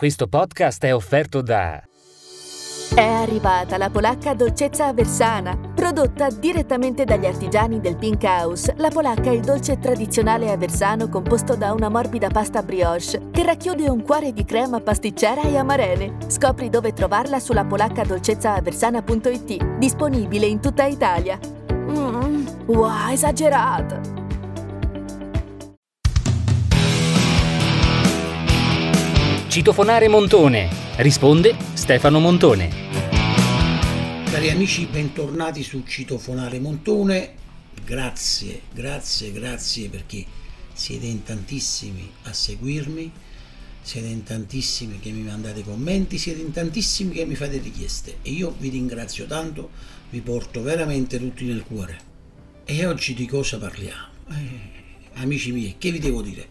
[0.00, 1.82] Questo podcast è offerto da...
[2.94, 8.72] È arrivata la polacca dolcezza aversana, prodotta direttamente dagli artigiani del Pink House.
[8.78, 13.90] La polacca è il dolce tradizionale aversano composto da una morbida pasta brioche che racchiude
[13.90, 16.16] un cuore di crema pasticcera e amarene.
[16.28, 21.38] Scopri dove trovarla sulla polaccadolcezzaaversana.it, disponibile in tutta Italia.
[21.70, 24.19] Mmm, wow, esagerato!
[29.50, 30.68] Citofonare Montone.
[30.98, 32.70] Risponde Stefano Montone.
[34.30, 37.34] Cari amici, bentornati su Citofonare Montone.
[37.84, 40.24] Grazie, grazie, grazie perché
[40.72, 43.10] siete in tantissimi a seguirmi,
[43.82, 48.30] siete in tantissimi che mi mandate commenti, siete in tantissimi che mi fate richieste e
[48.30, 49.70] io vi ringrazio tanto,
[50.10, 51.98] vi porto veramente tutti nel cuore.
[52.64, 54.06] E oggi di cosa parliamo?
[54.30, 56.46] Eh, amici miei, che vi devo dire?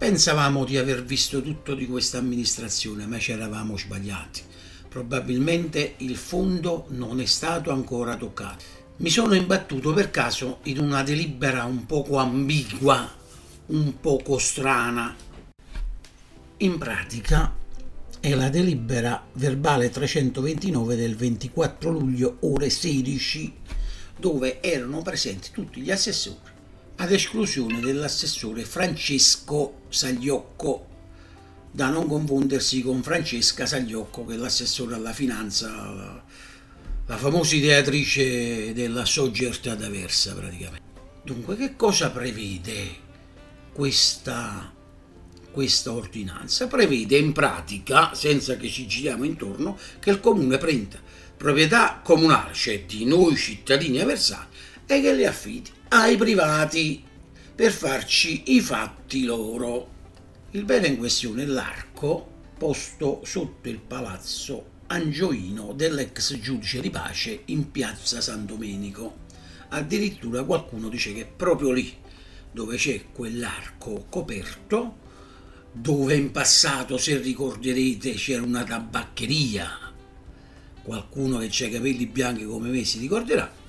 [0.00, 4.40] Pensavamo di aver visto tutto di questa amministrazione, ma ci eravamo sbagliati.
[4.88, 8.64] Probabilmente il fondo non è stato ancora toccato.
[8.96, 13.14] Mi sono imbattuto per caso in una delibera un poco ambigua,
[13.66, 15.14] un poco strana.
[16.56, 17.54] In pratica
[18.20, 23.54] è la delibera verbale 329 del 24 luglio ore 16
[24.16, 26.58] dove erano presenti tutti gli assessori
[27.00, 30.86] ad esclusione dell'assessore Francesco Sagliocco,
[31.70, 36.22] da non confondersi con Francesca Sagliocco, che è l'assessore alla finanza,
[37.06, 40.88] la, famosa ideatrice della Sogert ad Aversa praticamente.
[41.24, 42.96] Dunque, che cosa prevede
[43.72, 44.70] questa,
[45.50, 46.66] questa ordinanza?
[46.66, 51.00] Prevede in pratica, senza che ci giriamo intorno, che il comune prenda
[51.40, 54.44] proprietà comunale, cioè di noi cittadini aversani,
[54.92, 57.00] e che le affidi ai privati
[57.54, 59.98] per farci i fatti loro.
[60.50, 67.42] Il bene in questione è l'arco posto sotto il palazzo Angioino dell'ex giudice di pace
[67.46, 69.18] in piazza San Domenico.
[69.68, 71.96] Addirittura qualcuno dice che è proprio lì
[72.50, 74.96] dove c'è quell'arco coperto,
[75.70, 79.70] dove in passato, se ricorderete, c'era una tabaccheria.
[80.82, 83.59] Qualcuno che ha i capelli bianchi come me si ricorderà.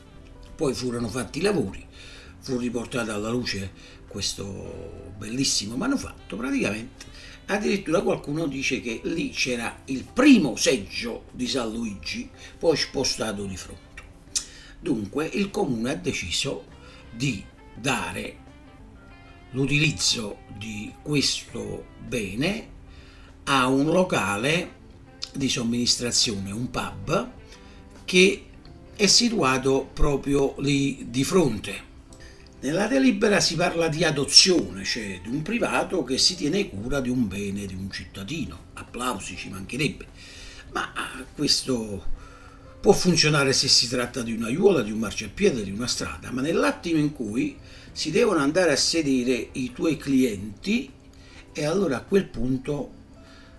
[0.62, 1.84] Poi furono fatti i lavori
[2.38, 3.72] fu riportato alla luce
[4.08, 7.04] questo bellissimo manufatto, praticamente
[7.48, 12.30] addirittura qualcuno dice che lì c'era il primo seggio di San Luigi,
[12.60, 14.04] poi spostato di fronte.
[14.80, 16.66] Dunque il comune ha deciso
[17.12, 17.44] di
[17.76, 18.38] dare
[19.54, 22.68] l'utilizzo di questo bene
[23.46, 24.76] a un locale
[25.34, 27.32] di somministrazione, un pub,
[28.06, 28.46] che
[28.96, 31.90] è situato proprio lì di fronte
[32.62, 37.10] nella delibera si parla di adozione, cioè di un privato che si tiene cura di
[37.10, 38.66] un bene di un cittadino.
[38.74, 40.06] Applausi ci mancherebbe.
[40.72, 42.06] Ma ah, questo
[42.80, 46.42] può funzionare se si tratta di una aiuola, di un marciapiede, di una strada, ma
[46.42, 47.58] nell'attimo in cui
[47.92, 50.92] si devono andare a sedere i tuoi clienti,
[51.54, 52.92] e allora a quel punto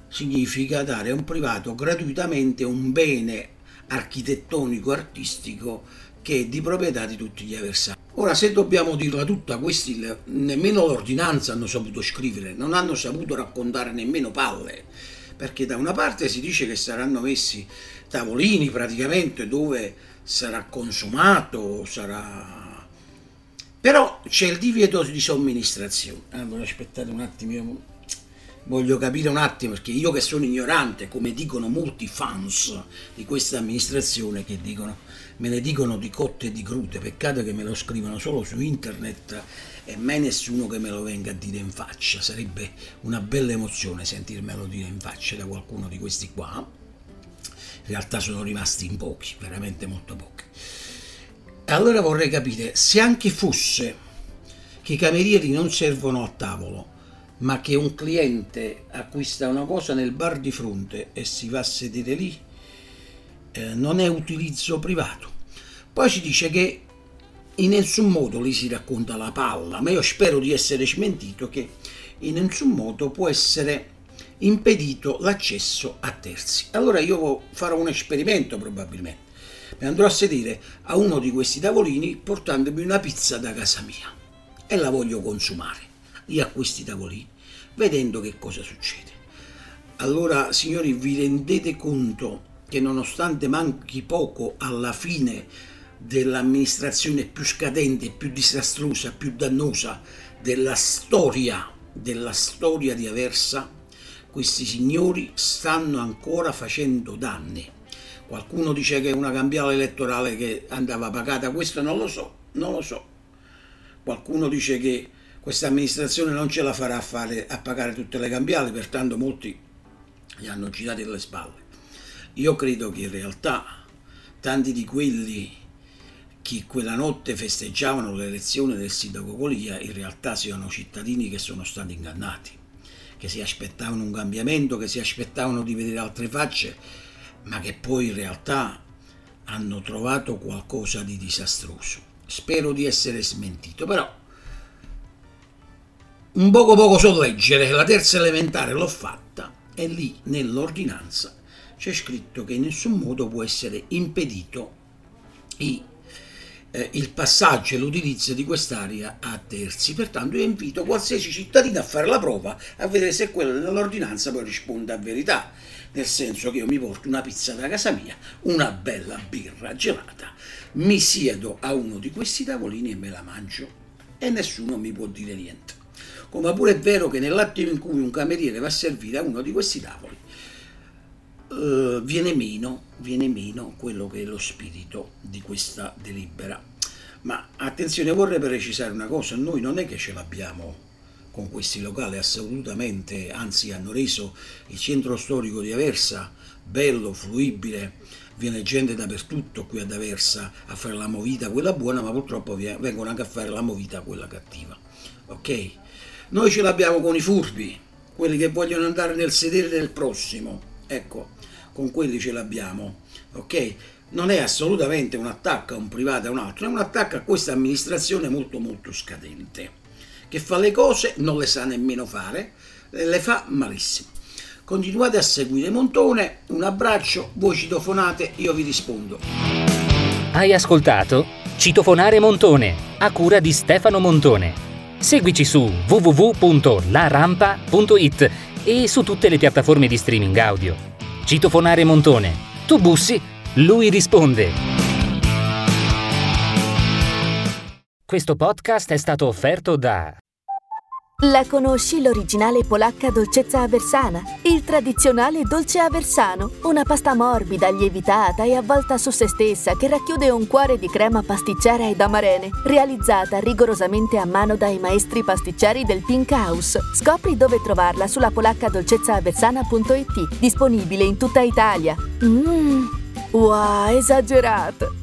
[0.07, 3.49] significa dare a un privato gratuitamente un bene
[3.93, 5.83] architettonico, artistico,
[6.23, 7.99] che è di proprietà di tutti gli avversari.
[8.15, 13.93] Ora, se dobbiamo dirla tutta, questi nemmeno l'ordinanza hanno saputo scrivere, non hanno saputo raccontare
[13.93, 14.85] nemmeno palle,
[15.37, 17.67] perché da una parte si dice che saranno messi
[18.09, 22.87] tavolini praticamente dove sarà consumato, sarà...
[23.81, 26.21] però c'è il divieto di somministrazione.
[26.31, 27.83] Allora aspettate un attimo,
[28.65, 32.81] voglio capire un attimo perché io che sono ignorante, come dicono molti fans
[33.15, 34.99] di questa amministrazione che dicono,
[35.39, 38.61] me ne dicono di cotte e di crude, peccato che me lo scrivono solo su
[38.61, 39.43] internet
[39.85, 42.73] e mai nessuno che me lo venga a dire in faccia, sarebbe
[43.03, 46.81] una bella emozione sentirmelo dire in faccia da qualcuno di questi qua.
[47.85, 50.45] In realtà sono rimasti in pochi, veramente molto pochi.
[51.67, 54.11] Allora vorrei capire se anche fosse
[54.83, 56.92] che i camerieri non servono a tavolo,
[57.43, 61.65] ma che un cliente acquista una cosa nel bar di fronte e si va a
[61.65, 62.39] sedere lì,
[63.53, 65.31] eh, non è utilizzo privato.
[65.93, 66.81] Poi si dice che
[67.57, 71.69] in nessun modo lì si racconta la palla, ma io spero di essere smentito che
[72.21, 73.91] in nessun modo può essere
[74.39, 76.67] impedito l'accesso a terzi.
[76.73, 79.31] Allora io farò un esperimento probabilmente.
[79.79, 84.11] Mi andrò a sedere a uno di questi tavolini portandomi una pizza da casa mia
[84.67, 85.91] e la voglio consumare
[86.27, 87.27] lì a questi tavolini,
[87.75, 89.11] vedendo che cosa succede.
[89.97, 95.47] Allora, signori, vi rendete conto che nonostante manchi poco alla fine
[95.99, 100.01] dell'amministrazione più scadente, più disastrosa, più dannosa
[100.41, 103.71] della storia, della storia di Aversa,
[104.31, 107.71] questi signori stanno ancora facendo danni.
[108.27, 112.73] Qualcuno dice che è una cambiale elettorale che andava pagata, questo non lo so, non
[112.73, 113.05] lo so.
[114.03, 115.11] Qualcuno dice che
[115.43, 119.59] questa amministrazione non ce la farà a, fare, a pagare tutte le cambiali, pertanto molti
[120.39, 121.61] gli hanno girati le spalle.
[122.35, 123.85] Io credo che in realtà
[124.39, 125.51] tanti di quelli
[126.43, 131.95] che quella notte festeggiavano l'elezione del sindaco Colia in realtà siano cittadini che sono stati
[131.95, 132.53] ingannati,
[133.19, 136.77] che si aspettavano un cambiamento, che si aspettavano di vedere altre facce,
[137.45, 138.81] ma che poi in realtà
[139.47, 141.99] hanno trovato qualcosa di disastroso.
[142.27, 144.21] Spero di essere smentito, però
[146.35, 151.35] un poco poco so leggere, la terza elementare l'ho fatta e lì nell'ordinanza
[151.77, 154.73] c'è scritto che in nessun modo può essere impedito
[155.59, 155.83] i
[156.73, 159.95] eh, il passaggio e l'utilizzo di quest'area a terzi.
[159.95, 164.45] Pertanto io invito qualsiasi cittadino a fare la prova a vedere se quello dell'ordinanza poi
[164.45, 165.53] risponde a verità.
[165.93, 170.33] Nel senso che io mi porto una pizza da casa mia, una bella birra gelata,
[170.73, 173.81] mi siedo a uno di questi tavolini e me la mangio
[174.17, 175.82] e nessuno mi può dire niente.
[176.33, 179.43] Come pure è vero che nell'attimo in cui un cameriere va a servire a uno
[179.43, 180.17] di questi tavoli,
[181.51, 186.59] eh, viene, meno, viene meno quello che è lo spirito di questa delibera.
[187.25, 190.75] Ma attenzione, vorrei precisare una cosa, noi non è che ce l'abbiamo
[191.31, 194.35] con questi locali assolutamente, anzi hanno reso
[194.69, 196.33] il centro storico di Aversa
[196.65, 197.93] bello, fruibile,
[198.37, 203.11] viene gente dappertutto qui ad Aversa a fare la movita quella buona, ma purtroppo vengono
[203.11, 204.75] anche a fare la movita quella cattiva.
[205.27, 205.81] Ok?
[206.33, 207.79] Noi ce l'abbiamo con i furbi,
[208.17, 210.63] quelli che vogliono andare nel sedere del prossimo.
[210.87, 211.33] Ecco,
[211.75, 213.01] con quelli ce l'abbiamo,
[213.35, 213.75] ok?
[214.11, 217.17] Non è assolutamente un attacco a un privato e a un altro, è un attacco
[217.17, 219.73] a questa amministrazione molto molto scadente,
[220.29, 222.53] che fa le cose, non le sa nemmeno fare,
[222.89, 224.09] le fa malissimo.
[224.65, 229.19] Continuate a seguire Montone, un abbraccio, voi citofonate, io vi rispondo.
[230.33, 231.27] Hai ascoltato
[231.59, 234.72] Citofonare Montone, a cura di Stefano Montone.
[235.03, 238.31] Seguici su www.larampa.it
[238.63, 240.77] e su tutte le piattaforme di streaming audio.
[241.25, 242.33] Citofonare Montone.
[242.67, 243.21] Tu bussi,
[243.55, 244.53] lui risponde.
[248.05, 250.15] Questo podcast è stato offerto da
[251.25, 254.21] La conosci l'originale polacca dolcezza aversana?
[254.43, 260.31] Il tradizionale dolce aversano, una pasta morbida, lievitata e avvolta su se stessa che racchiude
[260.31, 266.03] un cuore di crema pasticcera ed amarene, realizzata rigorosamente a mano dai maestri pasticceri del
[266.05, 266.81] Pink House.
[266.93, 271.95] Scopri dove trovarla sulla polaccadolcezzaaversana.it, disponibile in tutta Italia.
[272.21, 272.89] Mmm,
[273.31, 275.02] wow, esagerato!